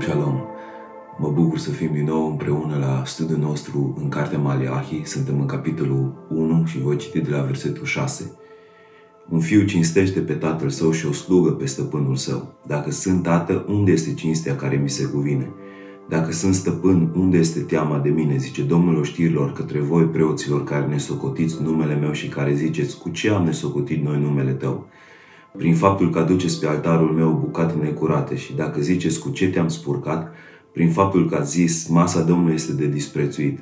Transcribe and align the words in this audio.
Shalom, 0.00 0.20
shalom! 0.20 0.40
Mă 1.18 1.30
bucur 1.30 1.58
să 1.58 1.70
fim 1.70 1.90
din 1.92 2.04
nou 2.04 2.30
împreună 2.30 2.76
la 2.78 3.02
studiul 3.04 3.38
nostru 3.38 3.96
în 4.00 4.08
Cartea 4.08 4.38
Maleahi. 4.38 5.02
Suntem 5.04 5.40
în 5.40 5.46
capitolul 5.46 6.26
1 6.30 6.64
și 6.66 6.78
voi 6.78 6.96
citi 6.96 7.20
de 7.20 7.30
la 7.30 7.42
versetul 7.42 7.84
6. 7.84 8.36
Un 9.28 9.40
fiu 9.40 9.64
cinstește 9.64 10.20
pe 10.20 10.32
tatăl 10.32 10.68
său 10.68 10.90
și 10.90 11.06
o 11.06 11.12
slugă 11.12 11.50
pe 11.50 11.66
stăpânul 11.66 12.16
său. 12.16 12.54
Dacă 12.66 12.90
sunt 12.90 13.22
tată, 13.22 13.64
unde 13.68 13.92
este 13.92 14.14
cinstea 14.14 14.56
care 14.56 14.76
mi 14.76 14.90
se 14.90 15.04
cuvine? 15.04 15.50
Dacă 16.08 16.32
sunt 16.32 16.54
stăpân, 16.54 17.12
unde 17.14 17.38
este 17.38 17.60
teama 17.60 17.98
de 17.98 18.08
mine? 18.08 18.36
Zice 18.36 18.62
Domnul 18.62 18.96
oștirilor 18.96 19.52
către 19.52 19.80
voi 19.80 20.04
preoților 20.04 20.64
care 20.64 20.86
ne 20.86 20.98
socotiți 20.98 21.62
numele 21.62 21.94
meu 21.94 22.12
și 22.12 22.28
care 22.28 22.54
ziceți 22.54 22.98
cu 22.98 23.08
ce 23.08 23.30
am 23.30 23.44
nesocotit 23.44 24.04
noi 24.04 24.20
numele 24.20 24.52
tău? 24.52 24.86
Prin 25.56 25.74
faptul 25.74 26.10
că 26.10 26.18
aduceți 26.18 26.60
pe 26.60 26.66
altarul 26.66 27.10
meu 27.10 27.38
bucate 27.44 27.74
necurate 27.82 28.36
și 28.36 28.54
dacă 28.54 28.80
ziceți 28.80 29.20
cu 29.20 29.30
ce 29.30 29.48
te-am 29.48 29.68
spurcat, 29.68 30.32
prin 30.72 30.90
faptul 30.90 31.28
că 31.28 31.34
ați 31.34 31.50
zis, 31.50 31.88
masa 31.88 32.22
Domnului 32.22 32.54
este 32.54 32.72
de 32.72 32.86
disprețuit. 32.86 33.58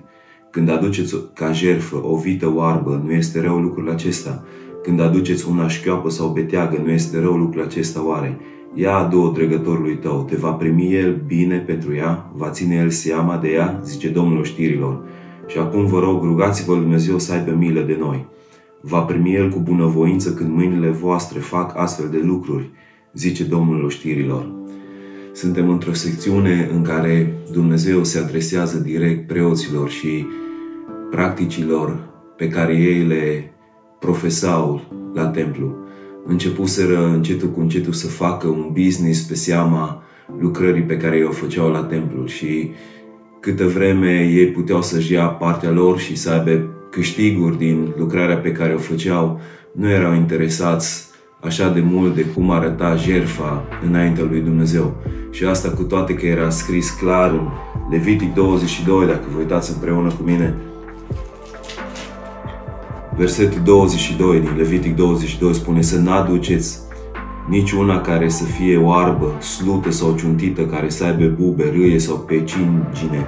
Când 0.50 0.70
aduceți 0.70 1.16
ca 1.34 1.52
jerfă 1.52 1.96
o 2.04 2.16
vită 2.16 2.52
oarbă, 2.54 3.02
nu 3.04 3.12
este 3.12 3.40
rău 3.40 3.58
lucrul 3.58 3.90
acesta. 3.90 4.44
Când 4.82 5.00
aduceți 5.00 5.48
una 5.48 5.68
șchioapă 5.68 6.10
sau 6.10 6.28
beteagă, 6.28 6.80
nu 6.84 6.90
este 6.90 7.20
rău 7.20 7.36
lucrul 7.36 7.62
acesta 7.62 8.06
oare. 8.06 8.38
Ia 8.74 8.96
adu-o 8.96 9.30
dregătorului 9.30 9.96
tău, 9.96 10.24
te 10.28 10.36
va 10.36 10.50
primi 10.50 10.94
el 10.94 11.22
bine 11.26 11.58
pentru 11.58 11.94
ea, 11.94 12.30
va 12.36 12.50
ține 12.50 12.74
el 12.74 12.90
seama 12.90 13.36
de 13.36 13.48
ea, 13.48 13.80
zice 13.84 14.08
Domnul 14.08 14.44
știrilor. 14.44 15.02
Și 15.46 15.58
acum 15.58 15.86
vă 15.86 15.98
rog, 15.98 16.22
rugați-vă 16.22 16.74
Dumnezeu 16.74 17.18
să 17.18 17.32
aibă 17.32 17.50
milă 17.50 17.80
de 17.80 17.96
noi 18.00 18.26
va 18.86 19.00
primi 19.00 19.34
el 19.34 19.50
cu 19.50 19.58
bunăvoință 19.58 20.34
când 20.34 20.54
mâinile 20.54 20.88
voastre 20.88 21.38
fac 21.38 21.72
astfel 21.76 22.08
de 22.10 22.20
lucruri, 22.24 22.70
zice 23.14 23.44
Domnul 23.44 23.84
oștirilor. 23.84 24.52
Suntem 25.32 25.70
într-o 25.70 25.92
secțiune 25.92 26.70
în 26.74 26.82
care 26.82 27.34
Dumnezeu 27.52 28.04
se 28.04 28.18
adresează 28.18 28.78
direct 28.78 29.26
preoților 29.26 29.90
și 29.90 30.26
practicilor 31.10 32.08
pe 32.36 32.48
care 32.48 32.76
ei 32.76 33.04
le 33.04 33.52
profesau 33.98 34.80
la 35.14 35.26
templu. 35.26 35.76
Începuseră 36.26 37.06
încetul 37.06 37.48
cu 37.48 37.60
încetul 37.60 37.92
să 37.92 38.06
facă 38.06 38.46
un 38.46 38.70
business 38.72 39.20
pe 39.20 39.34
seama 39.34 40.02
lucrării 40.38 40.82
pe 40.82 40.96
care 40.96 41.16
ei 41.16 41.24
o 41.24 41.30
făceau 41.30 41.70
la 41.70 41.82
templu 41.82 42.26
și 42.26 42.70
câtă 43.40 43.66
vreme 43.66 44.30
ei 44.32 44.46
puteau 44.46 44.82
să-și 44.82 45.12
ia 45.12 45.26
partea 45.26 45.70
lor 45.70 45.98
și 45.98 46.16
să 46.16 46.30
aibă 46.30 46.68
câștiguri 46.94 47.58
din 47.58 47.94
lucrarea 47.98 48.36
pe 48.36 48.52
care 48.52 48.74
o 48.74 48.78
făceau, 48.78 49.40
nu 49.72 49.90
erau 49.90 50.14
interesați 50.14 51.06
așa 51.40 51.68
de 51.68 51.80
mult 51.80 52.14
de 52.14 52.24
cum 52.24 52.50
arăta 52.50 52.96
jerfa 52.96 53.64
înaintea 53.86 54.24
lui 54.24 54.40
Dumnezeu. 54.40 54.96
Și 55.30 55.44
asta 55.44 55.70
cu 55.70 55.82
toate 55.82 56.14
că 56.14 56.26
era 56.26 56.50
scris 56.50 56.90
clar 56.90 57.30
în 57.30 57.48
Levitic 57.90 58.34
22, 58.34 59.06
dacă 59.06 59.24
vă 59.32 59.38
uitați 59.38 59.72
împreună 59.72 60.08
cu 60.08 60.22
mine, 60.22 60.54
versetul 63.16 63.60
22 63.64 64.40
din 64.40 64.56
Levitic 64.56 64.96
22 64.96 65.54
spune 65.54 65.82
să 65.82 65.98
n-aduceți 65.98 66.78
nici 67.48 67.72
una 67.72 68.00
care 68.00 68.28
să 68.28 68.44
fie 68.44 68.76
oarbă, 68.76 69.32
slută 69.40 69.90
sau 69.90 70.14
ciuntită, 70.18 70.62
care 70.62 70.88
să 70.88 71.04
aibă 71.04 71.26
bube, 71.26 71.70
râie 71.70 71.98
sau 71.98 72.16
pecingine, 72.16 73.26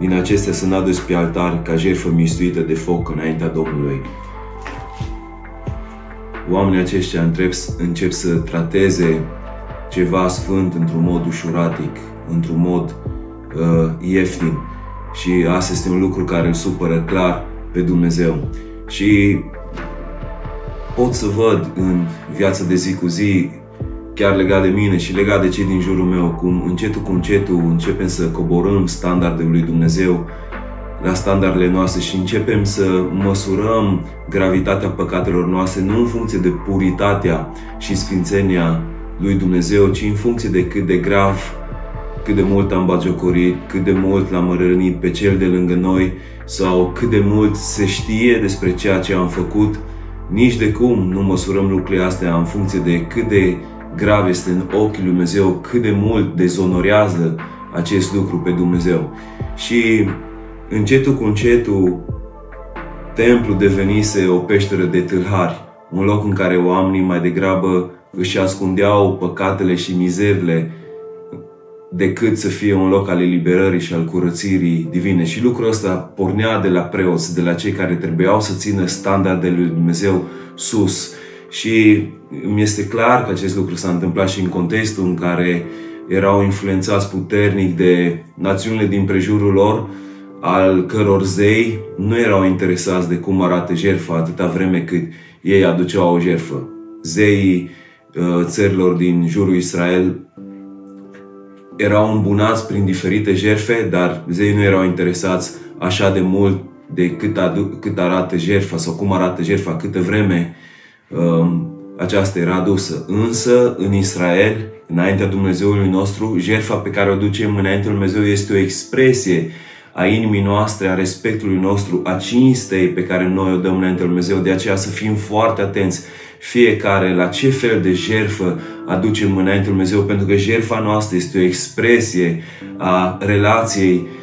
din 0.00 0.12
acestea 0.12 0.52
sunt 0.52 0.72
adus 0.72 0.98
pe 0.98 1.14
altar 1.14 1.62
ca 1.62 1.76
jertfă 1.76 2.08
mistuită 2.08 2.60
de 2.60 2.74
foc 2.74 3.10
înaintea 3.10 3.48
Domnului. 3.48 4.00
Oamenii 6.50 6.80
aceștia 6.80 7.22
încep, 7.22 7.52
încep 7.78 8.12
să 8.12 8.34
trateze 8.34 9.20
ceva 9.90 10.28
sfânt 10.28 10.74
într-un 10.74 11.02
mod 11.02 11.26
ușuratic, 11.26 11.96
într-un 12.30 12.58
mod 12.58 12.94
uh, 13.56 13.90
ieftin. 14.00 14.58
Și 15.12 15.46
asta 15.48 15.72
este 15.72 15.88
un 15.88 16.00
lucru 16.00 16.24
care 16.24 16.46
îl 16.46 16.54
supără 16.54 17.02
clar 17.02 17.44
pe 17.72 17.80
Dumnezeu. 17.80 18.48
Și 18.88 19.40
pot 20.96 21.14
să 21.14 21.26
văd 21.26 21.70
în 21.74 22.06
viața 22.36 22.64
de 22.64 22.74
zi 22.74 22.94
cu 22.94 23.06
zi 23.06 23.50
chiar 24.20 24.36
legat 24.36 24.62
de 24.62 24.68
mine 24.68 24.96
și 24.96 25.14
legat 25.14 25.42
de 25.42 25.48
cei 25.48 25.64
din 25.64 25.80
jurul 25.80 26.04
meu, 26.04 26.28
cum 26.40 26.64
încetul 26.66 27.02
cu 27.02 27.12
încetul 27.12 27.64
începem 27.68 28.08
să 28.08 28.22
coborâm 28.22 28.86
standardele 28.86 29.48
lui 29.48 29.60
Dumnezeu 29.60 30.26
la 31.02 31.14
standardele 31.14 31.70
noastre 31.70 32.00
și 32.00 32.16
începem 32.16 32.64
să 32.64 33.04
măsurăm 33.24 34.06
gravitatea 34.28 34.88
păcatelor 34.88 35.46
noastre 35.46 35.82
nu 35.82 35.98
în 35.98 36.06
funcție 36.06 36.38
de 36.38 36.48
puritatea 36.48 37.52
și 37.78 37.96
sfințenia 37.96 38.82
lui 39.18 39.34
Dumnezeu, 39.34 39.88
ci 39.88 40.02
în 40.02 40.14
funcție 40.14 40.48
de 40.48 40.66
cât 40.66 40.86
de 40.86 40.96
grav, 40.96 41.54
cât 42.24 42.34
de 42.34 42.44
mult 42.44 42.72
am 42.72 42.86
bagiocorit, 42.86 43.54
cât 43.68 43.84
de 43.84 43.92
mult 43.92 44.30
l-am 44.30 44.56
rănit 44.58 44.96
pe 44.96 45.10
cel 45.10 45.36
de 45.38 45.46
lângă 45.46 45.74
noi 45.74 46.12
sau 46.44 46.92
cât 46.94 47.10
de 47.10 47.22
mult 47.24 47.56
se 47.56 47.86
știe 47.86 48.38
despre 48.40 48.74
ceea 48.74 48.98
ce 48.98 49.14
am 49.14 49.28
făcut. 49.28 49.78
Nici 50.28 50.56
de 50.56 50.72
cum 50.72 51.08
nu 51.12 51.22
măsurăm 51.22 51.68
lucrurile 51.70 52.04
astea 52.04 52.36
în 52.36 52.44
funcție 52.44 52.78
de 52.84 53.06
cât 53.06 53.28
de 53.28 53.56
grav 53.96 54.28
este 54.28 54.50
în 54.50 54.62
ochii 54.78 55.02
lui 55.02 55.10
Dumnezeu, 55.10 55.50
cât 55.70 55.82
de 55.82 55.94
mult 55.96 56.36
dezonorează 56.36 57.36
acest 57.74 58.14
lucru 58.14 58.36
pe 58.36 58.50
Dumnezeu. 58.50 59.16
Și 59.56 60.08
încetul 60.68 61.14
cu 61.14 61.24
încetul, 61.24 62.00
templu 63.14 63.54
devenise 63.54 64.26
o 64.26 64.36
peșteră 64.36 64.84
de 64.84 65.00
tâlhari, 65.00 65.64
un 65.90 66.04
loc 66.04 66.24
în 66.24 66.32
care 66.32 66.56
oamenii 66.56 67.00
mai 67.00 67.20
degrabă 67.20 67.90
își 68.12 68.38
ascundeau 68.38 69.16
păcatele 69.16 69.74
și 69.74 69.96
mizerile 69.96 70.70
decât 71.92 72.38
să 72.38 72.48
fie 72.48 72.74
un 72.74 72.88
loc 72.88 73.08
al 73.08 73.20
eliberării 73.20 73.80
și 73.80 73.94
al 73.94 74.04
curățirii 74.04 74.88
divine. 74.90 75.24
Și 75.24 75.42
lucrul 75.42 75.68
ăsta 75.68 75.94
pornea 75.94 76.60
de 76.60 76.68
la 76.68 76.80
preoți, 76.80 77.34
de 77.34 77.40
la 77.40 77.54
cei 77.54 77.72
care 77.72 77.94
trebuiau 77.94 78.40
să 78.40 78.52
țină 78.56 78.86
standardele 78.86 79.56
lui 79.56 79.68
Dumnezeu 79.68 80.24
sus. 80.54 81.14
Și 81.50 82.06
mi 82.54 82.62
este 82.62 82.86
clar 82.86 83.24
că 83.24 83.30
acest 83.30 83.56
lucru 83.56 83.74
s-a 83.74 83.90
întâmplat 83.90 84.28
și 84.28 84.40
în 84.40 84.48
contextul 84.48 85.04
în 85.04 85.14
care 85.14 85.64
erau 86.08 86.42
influențați 86.42 87.10
puternic 87.10 87.76
de 87.76 88.24
națiunile 88.34 88.86
din 88.86 89.04
prejurul 89.04 89.52
lor, 89.52 89.88
al 90.40 90.86
căror 90.86 91.22
zei 91.22 91.78
nu 91.96 92.18
erau 92.18 92.44
interesați 92.44 93.08
de 93.08 93.14
cum 93.14 93.42
arată 93.42 93.74
jertfa 93.74 94.14
atâta 94.14 94.46
vreme 94.46 94.80
cât 94.80 95.02
ei 95.42 95.64
aduceau 95.64 96.14
o 96.14 96.20
jertfă. 96.20 96.68
Zeii 97.02 97.70
uh, 98.14 98.44
țărilor 98.44 98.94
din 98.94 99.26
jurul 99.28 99.54
Israel 99.54 100.20
erau 101.76 102.14
îmbunați 102.14 102.66
prin 102.66 102.84
diferite 102.84 103.34
jerfe, 103.34 103.88
dar 103.90 104.24
zeii 104.30 104.54
nu 104.54 104.62
erau 104.62 104.84
interesați 104.84 105.50
așa 105.78 106.10
de 106.10 106.20
mult 106.20 106.64
de 106.94 107.10
cât, 107.10 107.38
adu- 107.38 107.78
cât 107.80 107.98
arată 107.98 108.36
jertfa 108.36 108.76
sau 108.76 108.92
cum 108.92 109.12
arată 109.12 109.42
jertfa, 109.42 109.76
câtă 109.76 110.00
vreme 110.00 110.34
um, 110.34 110.59
aceasta 111.96 112.38
era 112.38 112.54
adusă. 112.54 113.04
Însă, 113.06 113.74
în 113.78 113.92
Israel, 113.92 114.56
înaintea 114.86 115.26
Dumnezeului 115.26 115.88
nostru, 115.88 116.36
jertfa 116.38 116.74
pe 116.74 116.90
care 116.90 117.10
o 117.10 117.14
ducem 117.14 117.56
înaintea 117.56 117.90
Lui 117.90 117.98
Dumnezeu 117.98 118.22
este 118.22 118.52
o 118.52 118.56
expresie 118.56 119.50
a 119.92 120.06
inimii 120.06 120.42
noastre, 120.42 120.88
a 120.88 120.94
respectului 120.94 121.56
nostru, 121.56 122.00
a 122.04 122.16
cinstei 122.16 122.88
pe 122.88 123.04
care 123.04 123.28
noi 123.28 123.52
o 123.52 123.56
dăm 123.56 123.76
înaintea 123.76 124.04
Lui 124.04 124.14
Dumnezeu. 124.14 124.38
De 124.38 124.50
aceea 124.50 124.76
să 124.76 124.88
fim 124.88 125.14
foarte 125.14 125.60
atenți 125.60 126.00
fiecare 126.38 127.14
la 127.14 127.26
ce 127.26 127.50
fel 127.50 127.80
de 127.80 127.92
jertfă 127.92 128.60
aducem 128.86 129.30
înaintea 129.30 129.54
Lui 129.56 129.64
Dumnezeu, 129.64 130.00
pentru 130.02 130.26
că 130.26 130.36
jertfa 130.36 130.78
noastră 130.78 131.16
este 131.16 131.38
o 131.38 131.42
expresie 131.42 132.42
a 132.76 133.18
relației 133.20 133.94
uh, 133.94 134.19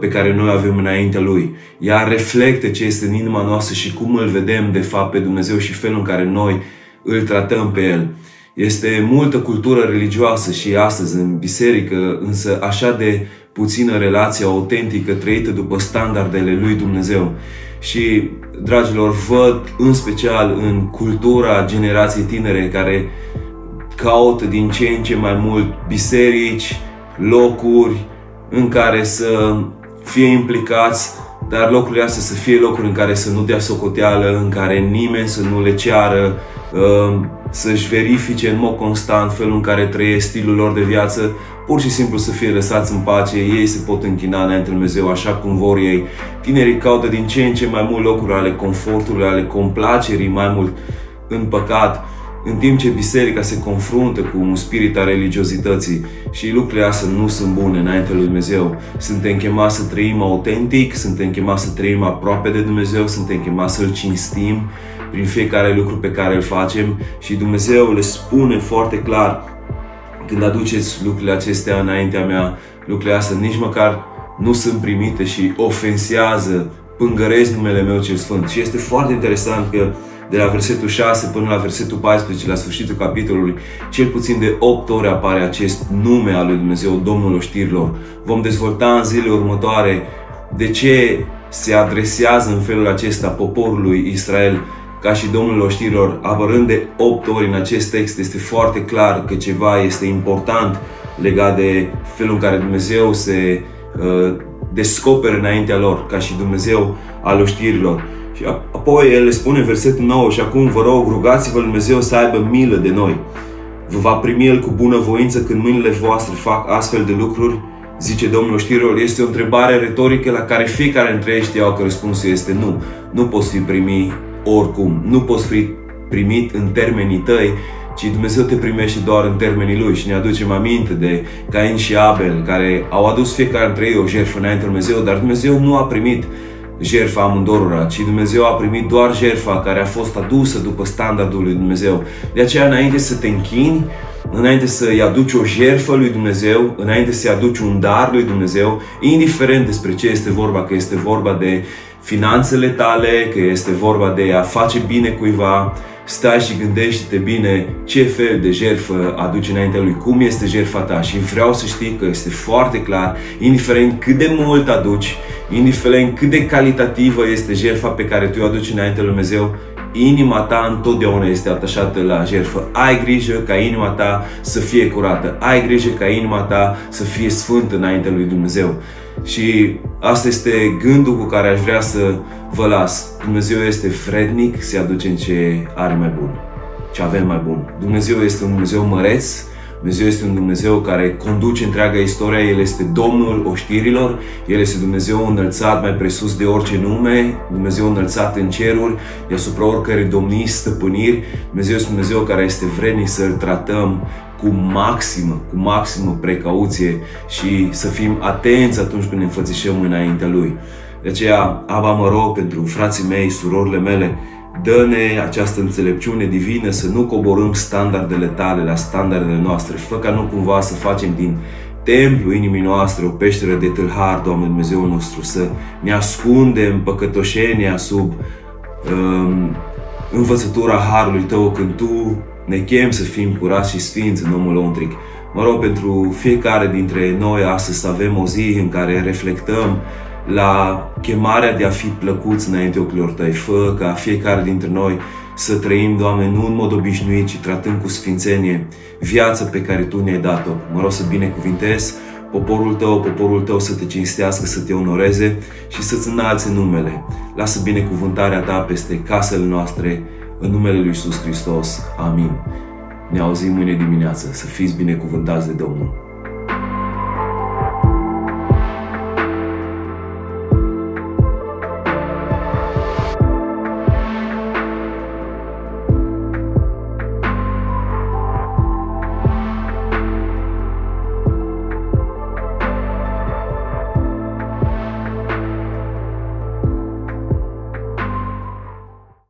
pe 0.00 0.08
care 0.08 0.34
noi 0.34 0.50
avem 0.50 0.76
înaintea 0.76 1.20
Lui. 1.20 1.54
Ea 1.78 2.02
reflectă 2.02 2.68
ce 2.68 2.84
este 2.84 3.06
în 3.06 3.14
inima 3.14 3.42
noastră 3.42 3.74
și 3.74 3.92
cum 3.92 4.14
îl 4.14 4.26
vedem 4.28 4.72
de 4.72 4.80
fapt 4.80 5.10
pe 5.10 5.18
Dumnezeu 5.18 5.58
și 5.58 5.72
felul 5.72 5.98
în 5.98 6.04
care 6.04 6.24
noi 6.24 6.62
îl 7.02 7.22
tratăm 7.22 7.70
pe 7.70 7.80
El. 7.80 8.08
Este 8.54 9.08
multă 9.10 9.38
cultură 9.38 9.80
religioasă 9.80 10.52
și 10.52 10.76
astăzi 10.76 11.16
în 11.16 11.38
biserică, 11.38 12.18
însă 12.20 12.58
așa 12.62 12.92
de 12.92 13.26
puțină 13.52 13.98
relație 13.98 14.44
autentică 14.44 15.12
trăită 15.12 15.50
după 15.50 15.78
standardele 15.78 16.58
lui 16.60 16.74
Dumnezeu. 16.74 17.32
Și, 17.80 18.30
dragilor, 18.62 19.14
văd 19.28 19.74
în 19.78 19.92
special 19.92 20.58
în 20.62 20.88
cultura 20.90 21.64
generației 21.64 22.24
tinere 22.24 22.68
care 22.68 23.08
caută 23.96 24.44
din 24.44 24.70
ce 24.70 24.88
în 24.96 25.02
ce 25.02 25.16
mai 25.16 25.34
mult 25.40 25.74
biserici, 25.88 26.80
locuri 27.16 28.06
în 28.52 28.68
care 28.68 29.04
să 29.04 29.56
fie 30.04 30.26
implicați, 30.26 31.10
dar 31.48 31.70
locurile 31.70 32.02
astea 32.02 32.22
să 32.22 32.34
fie 32.34 32.58
locuri 32.58 32.86
în 32.86 32.92
care 32.92 33.14
să 33.14 33.30
nu 33.30 33.42
dea 33.42 33.58
socoteală, 33.58 34.40
în 34.42 34.48
care 34.48 34.78
nimeni 34.78 35.28
să 35.28 35.42
nu 35.42 35.62
le 35.62 35.74
ceară 35.74 36.36
Ehm, 36.74 37.30
să-și 37.50 37.88
verifice 37.88 38.50
în 38.50 38.58
mod 38.58 38.76
constant 38.76 39.32
felul 39.32 39.54
în 39.54 39.60
care 39.60 39.86
trăiesc 39.86 40.28
stilul 40.28 40.54
lor 40.54 40.72
de 40.72 40.80
viață, 40.80 41.36
pur 41.66 41.80
și 41.80 41.90
simplu 41.90 42.18
să 42.18 42.30
fie 42.30 42.48
lăsați 42.48 42.92
în 42.92 42.98
pace, 42.98 43.36
ei 43.36 43.66
se 43.66 43.82
pot 43.86 44.02
închina 44.02 44.44
înainte 44.44 44.68
Lui 44.68 44.78
Dumnezeu 44.78 45.10
așa 45.10 45.30
cum 45.30 45.56
vor 45.56 45.76
ei. 45.76 46.04
Tinerii 46.40 46.76
caută 46.76 47.06
din 47.06 47.26
ce 47.26 47.44
în 47.44 47.54
ce 47.54 47.66
mai 47.66 47.88
mult 47.90 48.04
locuri 48.04 48.32
ale 48.32 48.54
confortului, 48.54 49.26
ale 49.26 49.46
complacerii, 49.46 50.28
mai 50.28 50.52
mult 50.54 50.76
în 51.28 51.44
păcat. 51.44 52.04
În 52.44 52.56
timp 52.56 52.78
ce 52.78 52.88
biserica 52.88 53.42
se 53.42 53.58
confruntă 53.58 54.20
cu 54.20 54.38
un 54.40 54.54
spirit 54.54 54.96
al 54.96 55.04
religiozității 55.04 56.04
și 56.30 56.50
lucrurile 56.50 56.84
astea 56.84 57.08
nu 57.08 57.28
sunt 57.28 57.54
bune 57.54 57.78
înainte 57.78 58.12
lui 58.12 58.24
Dumnezeu, 58.24 58.76
suntem 58.98 59.36
chemați 59.36 59.76
să 59.76 59.84
trăim 59.84 60.22
autentic, 60.22 60.94
suntem 60.94 61.30
chemați 61.30 61.64
să 61.64 61.70
trăim 61.70 62.02
aproape 62.02 62.50
de 62.50 62.60
Dumnezeu, 62.60 63.06
suntem 63.06 63.42
chemați 63.42 63.74
să-L 63.74 63.92
cinstim 63.92 64.62
prin 65.10 65.24
fiecare 65.24 65.74
lucru 65.74 65.96
pe 65.96 66.10
care 66.10 66.34
îl 66.34 66.42
facem 66.42 67.00
și 67.18 67.34
Dumnezeu 67.34 67.92
le 67.92 68.00
spune 68.00 68.58
foarte 68.58 68.98
clar 68.98 69.44
când 70.26 70.42
aduceți 70.42 71.04
lucrurile 71.04 71.32
acestea 71.32 71.80
înaintea 71.80 72.24
mea, 72.24 72.58
lucrurile 72.86 73.16
astea 73.16 73.36
nici 73.38 73.58
măcar 73.58 74.04
nu 74.38 74.52
sunt 74.52 74.80
primite 74.80 75.24
și 75.24 75.52
ofensează, 75.56 76.70
pângăresc 76.98 77.54
numele 77.54 77.82
meu 77.82 78.00
cel 78.00 78.16
sfânt. 78.16 78.48
Și 78.48 78.60
este 78.60 78.76
foarte 78.76 79.12
interesant 79.12 79.70
că 79.70 79.92
de 80.32 80.38
la 80.38 80.46
versetul 80.46 80.88
6 80.88 81.30
până 81.32 81.48
la 81.48 81.56
versetul 81.56 81.96
14, 81.96 82.48
la 82.48 82.54
sfârșitul 82.54 82.94
capitolului, 82.94 83.54
cel 83.90 84.06
puțin 84.06 84.38
de 84.38 84.56
8 84.58 84.90
ore 84.90 85.08
apare 85.08 85.40
acest 85.40 85.82
nume 86.02 86.32
al 86.32 86.46
lui 86.46 86.56
Dumnezeu, 86.56 87.00
Domnul 87.04 87.34
oștirilor. 87.34 87.94
Vom 88.24 88.42
dezvolta 88.42 88.86
în 88.86 89.04
zilele 89.04 89.32
următoare 89.32 90.02
de 90.56 90.70
ce 90.70 91.24
se 91.48 91.74
adresează 91.74 92.50
în 92.50 92.60
felul 92.60 92.88
acesta 92.88 93.28
poporului 93.28 94.10
Israel 94.12 94.60
ca 95.02 95.12
și 95.12 95.28
Domnul 95.32 95.60
oștirilor, 95.60 96.18
apărând 96.22 96.66
de 96.66 96.86
8 96.98 97.28
ori 97.28 97.46
în 97.46 97.54
acest 97.54 97.90
text, 97.90 98.18
este 98.18 98.38
foarte 98.38 98.84
clar 98.84 99.24
că 99.24 99.34
ceva 99.34 99.82
este 99.82 100.06
important 100.06 100.80
legat 101.20 101.56
de 101.56 101.88
felul 102.16 102.34
în 102.34 102.40
care 102.40 102.56
Dumnezeu 102.56 103.12
se 103.12 103.62
uh, 103.98 104.34
descoperă 104.72 105.36
înaintea 105.36 105.76
lor, 105.76 106.06
ca 106.06 106.18
și 106.18 106.36
Dumnezeu 106.36 106.96
al 107.22 107.40
oștirilor. 107.40 108.04
Și 108.32 108.44
apoi 108.72 109.12
el 109.12 109.24
le 109.24 109.30
spune 109.30 109.58
în 109.58 109.64
versetul 109.64 110.04
9 110.04 110.30
și 110.30 110.40
acum 110.40 110.66
vă 110.66 110.82
rog, 110.82 111.08
rugați-vă 111.08 111.60
Dumnezeu 111.60 112.00
să 112.00 112.16
aibă 112.16 112.48
milă 112.50 112.76
de 112.76 112.90
noi. 112.90 113.16
Vă 113.88 113.98
va 113.98 114.12
primi 114.12 114.46
El 114.46 114.60
cu 114.60 114.72
bună 114.76 114.96
voință 114.96 115.42
când 115.42 115.62
mâinile 115.62 115.90
voastre 115.90 116.34
fac 116.34 116.70
astfel 116.70 117.04
de 117.04 117.14
lucruri? 117.18 117.60
Zice 118.00 118.28
Domnul 118.28 118.58
știrilor, 118.58 118.98
este 118.98 119.22
o 119.22 119.26
întrebare 119.26 119.76
retorică 119.76 120.30
la 120.30 120.40
care 120.40 120.64
fiecare 120.64 121.10
dintre 121.10 121.32
ei 121.32 121.42
știau 121.42 121.72
că 121.72 121.82
răspunsul 121.82 122.30
este 122.30 122.56
nu. 122.60 122.82
Nu 123.10 123.24
poți 123.24 123.50
fi 123.50 123.58
primit 123.58 124.12
oricum, 124.44 125.02
nu 125.08 125.20
poți 125.20 125.46
fi 125.46 125.68
primit 126.08 126.54
în 126.54 126.68
termenii 126.72 127.18
tăi, 127.18 127.50
ci 127.96 128.04
Dumnezeu 128.04 128.44
te 128.44 128.54
primește 128.54 128.98
doar 129.04 129.24
în 129.24 129.36
termenii 129.36 129.78
Lui 129.78 129.94
și 129.94 130.08
ne 130.08 130.14
aducem 130.14 130.50
aminte 130.50 130.92
de 130.92 131.24
Cain 131.50 131.76
și 131.76 131.96
Abel, 131.96 132.42
care 132.46 132.84
au 132.90 133.06
adus 133.06 133.34
fiecare 133.34 133.66
dintre 133.66 133.86
ei 133.86 133.96
o 133.96 134.06
jertfă 134.06 134.38
înainte 134.38 134.64
Dumnezeu, 134.64 135.00
dar 135.00 135.16
Dumnezeu 135.16 135.60
nu 135.60 135.76
a 135.76 135.82
primit 135.82 136.24
jertfa 136.80 137.22
amândorora, 137.22 137.84
ci 137.84 137.96
Dumnezeu 137.96 138.46
a 138.46 138.52
primit 138.54 138.88
doar 138.88 139.16
jertfa 139.16 139.60
care 139.60 139.80
a 139.80 139.84
fost 139.84 140.16
adusă 140.16 140.58
după 140.58 140.84
standardul 140.84 141.42
lui 141.42 141.52
Dumnezeu. 141.52 142.04
De 142.34 142.40
aceea, 142.40 142.66
înainte 142.66 142.98
să 142.98 143.14
te 143.14 143.28
închini, 143.28 143.84
înainte 144.30 144.66
să-i 144.66 145.02
aduci 145.02 145.32
o 145.32 145.44
jertfă 145.44 145.94
lui 145.94 146.10
Dumnezeu, 146.10 146.74
înainte 146.76 147.12
să-i 147.12 147.30
aduci 147.30 147.58
un 147.58 147.80
dar 147.80 148.10
lui 148.12 148.22
Dumnezeu, 148.22 148.82
indiferent 149.00 149.66
despre 149.66 149.94
ce 149.94 150.08
este 150.08 150.30
vorba, 150.30 150.64
că 150.64 150.74
este 150.74 150.96
vorba 150.96 151.36
de 151.40 151.64
finanțele 152.00 152.68
tale, 152.68 153.28
că 153.32 153.40
este 153.40 153.70
vorba 153.70 154.12
de 154.16 154.32
a 154.32 154.42
face 154.42 154.78
bine 154.86 155.08
cuiva, 155.08 155.72
stai 156.04 156.40
și 156.40 156.56
gândește-te 156.58 157.16
bine 157.16 157.66
ce 157.84 158.02
fel 158.02 158.40
de 158.40 158.50
jertfă 158.50 159.14
aduci 159.18 159.48
înaintea 159.48 159.80
lui, 159.80 159.96
cum 159.96 160.20
este 160.20 160.46
jertfa 160.46 160.80
ta 160.80 161.00
și 161.00 161.18
vreau 161.18 161.54
să 161.54 161.66
știi 161.66 161.96
că 161.98 162.04
este 162.04 162.28
foarte 162.28 162.82
clar, 162.82 163.16
indiferent 163.38 164.00
cât 164.00 164.18
de 164.18 164.34
mult 164.38 164.68
aduci, 164.68 165.16
indiferent 165.50 166.18
cât 166.18 166.30
de 166.30 166.46
calitativă 166.46 167.28
este 167.28 167.52
jertfa 167.52 167.88
pe 167.88 168.04
care 168.04 168.26
tu 168.26 168.40
o 168.42 168.44
aduci 168.44 168.70
înaintea 168.70 169.02
lui 169.02 169.12
Dumnezeu, 169.12 169.56
inima 169.92 170.40
ta 170.40 170.74
întotdeauna 170.76 171.26
este 171.26 171.48
atașată 171.48 172.02
la 172.02 172.24
jertfă. 172.24 172.68
Ai 172.72 173.02
grijă 173.04 173.32
ca 173.46 173.54
inima 173.54 173.88
ta 173.88 174.26
să 174.40 174.60
fie 174.60 174.86
curată. 174.86 175.36
Ai 175.40 175.66
grijă 175.66 175.88
ca 175.98 176.06
inima 176.06 176.40
ta 176.40 176.76
să 176.88 177.04
fie 177.04 177.28
sfântă 177.28 177.76
înaintea 177.76 178.10
lui 178.10 178.24
Dumnezeu. 178.24 178.82
Și 179.24 179.76
asta 180.00 180.28
este 180.28 180.50
gândul 180.82 181.18
cu 181.18 181.24
care 181.24 181.48
aș 181.48 181.60
vrea 181.60 181.80
să 181.80 182.14
vă 182.54 182.66
las. 182.66 183.10
Dumnezeu 183.24 183.60
este 183.60 183.88
vrednic 183.88 184.62
să 184.62 184.78
aducem 184.78 185.14
ce 185.14 185.66
are 185.74 185.94
mai 185.94 186.12
bun, 186.18 186.30
ce 186.92 187.02
avem 187.02 187.26
mai 187.26 187.42
bun. 187.46 187.74
Dumnezeu 187.80 188.22
este 188.22 188.44
un 188.44 188.50
Dumnezeu 188.50 188.84
măreț, 188.84 189.44
Dumnezeu 189.78 190.06
este 190.06 190.24
un 190.24 190.34
Dumnezeu 190.34 190.78
care 190.78 191.16
conduce 191.16 191.64
întreaga 191.64 191.98
istoria, 191.98 192.40
El 192.40 192.60
este 192.60 192.82
Domnul 192.82 193.46
oștirilor, 193.46 194.18
El 194.46 194.60
este 194.60 194.78
Dumnezeu 194.78 195.26
înălțat 195.28 195.82
mai 195.82 195.90
presus 195.90 196.36
de 196.36 196.44
orice 196.44 196.78
nume, 196.82 197.34
Dumnezeu 197.50 197.90
înălțat 197.90 198.36
în 198.36 198.50
ceruri, 198.50 198.94
deasupra 199.28 199.66
oricărei 199.66 200.04
domnii, 200.04 200.46
stăpâniri, 200.46 201.22
Dumnezeu 201.48 201.74
este 201.74 201.88
Dumnezeu 201.88 202.20
care 202.20 202.42
este 202.42 202.64
vrednic 202.78 203.08
să-L 203.08 203.32
tratăm 203.32 204.06
cu 204.42 204.48
maximă, 204.72 205.40
cu 205.50 205.56
maximă 205.56 206.18
precauție 206.20 207.00
și 207.28 207.68
să 207.70 207.88
fim 207.88 208.16
atenți 208.20 208.80
atunci 208.80 209.04
când 209.04 209.18
ne 209.18 209.24
înfățișăm 209.24 209.80
înaintea 209.80 210.28
Lui. 210.28 210.54
De 211.02 211.08
aceea, 211.08 211.64
Aba 211.66 211.92
mă 211.92 212.08
rog 212.08 212.36
pentru 212.36 212.64
frații 212.64 213.08
mei, 213.08 213.30
surorile 213.30 213.78
mele, 213.78 214.18
Dă-ne 214.62 215.20
această 215.26 215.60
înțelepciune 215.60 216.26
divină 216.26 216.70
să 216.70 216.88
nu 216.88 217.02
coborâm 217.02 217.52
standardele 217.52 218.26
tale 218.26 218.62
la 218.62 218.74
standardele 218.74 219.40
noastre. 219.42 219.76
Fă 219.76 219.96
ca 219.96 220.10
nu 220.10 220.22
cumva 220.22 220.60
să 220.60 220.74
facem 220.74 221.14
din 221.16 221.36
templu 221.82 222.32
inimii 222.32 222.60
noastre 222.60 223.06
o 223.06 223.08
peșteră 223.08 223.54
de 223.54 223.66
tâlhar, 223.66 224.18
Doamne 224.24 224.46
Dumnezeu 224.46 224.86
nostru, 224.86 225.22
să 225.22 225.48
ne 225.80 225.92
ascundem 225.92 226.82
păcătoșenia 226.82 227.76
sub 227.76 228.12
um, 228.92 229.56
învățătura 230.12 230.74
Harului 230.74 231.22
Tău 231.22 231.50
când 231.50 231.74
Tu 231.76 232.16
ne 232.44 232.56
chem 232.56 232.90
să 232.90 233.02
fim 233.02 233.36
curați 233.40 233.70
și 233.70 233.80
sfinți 233.80 234.24
în 234.24 234.32
omul 234.32 234.56
ontric. 234.56 234.92
Mă 235.34 235.42
rog 235.42 235.60
pentru 235.60 236.14
fiecare 236.18 236.70
dintre 236.74 237.16
noi 237.18 237.42
astăzi 237.42 237.80
să 237.80 237.88
avem 237.88 238.18
o 238.18 238.26
zi 238.26 238.56
în 238.58 238.68
care 238.68 239.00
reflectăm 239.00 239.78
la 240.26 240.92
chemarea 241.00 241.56
de 241.56 241.64
a 241.64 241.70
fi 241.70 241.86
plăcuți 241.86 242.48
înainte 242.48 242.78
ochilor 242.78 243.10
tăi. 243.10 243.32
Fă 243.32 243.74
ca 243.78 243.92
fiecare 243.92 244.42
dintre 244.42 244.68
noi 244.68 244.98
să 245.36 245.54
trăim, 245.54 245.96
Doamne, 245.96 246.28
nu 246.28 246.46
în 246.46 246.54
mod 246.54 246.72
obișnuit, 246.72 247.26
ci 247.26 247.36
tratând 247.36 247.80
cu 247.82 247.88
sfințenie 247.88 248.66
viața 249.00 249.44
pe 249.44 249.62
care 249.62 249.82
Tu 249.82 250.02
ne-ai 250.02 250.20
dat-o. 250.20 250.50
Mă 250.72 250.80
rog 250.80 250.92
să 250.92 251.04
binecuvintez 251.08 251.94
poporul 252.32 252.74
Tău, 252.74 253.00
poporul 253.00 253.40
Tău 253.40 253.58
să 253.58 253.74
te 253.74 253.84
cinstească, 253.86 254.46
să 254.46 254.60
te 254.60 254.72
onoreze 254.72 255.38
și 255.68 255.82
să-ți 255.82 256.08
înalțe 256.08 256.50
numele. 256.54 257.04
Lasă 257.36 257.60
binecuvântarea 257.64 258.40
Ta 258.40 258.58
peste 258.58 258.98
casele 258.98 259.44
noastre, 259.44 260.02
în 260.42 260.50
numele 260.50 260.78
Lui 260.78 260.86
Iisus 260.86 261.22
Hristos. 261.22 261.80
Amin. 261.98 262.30
Ne 263.10 263.20
auzim 263.20 263.52
mâine 263.52 263.74
dimineață. 263.76 264.32
Să 264.32 264.46
fiți 264.46 264.76
binecuvântați 264.76 265.46
de 265.46 265.52
Domnul. 265.52 266.11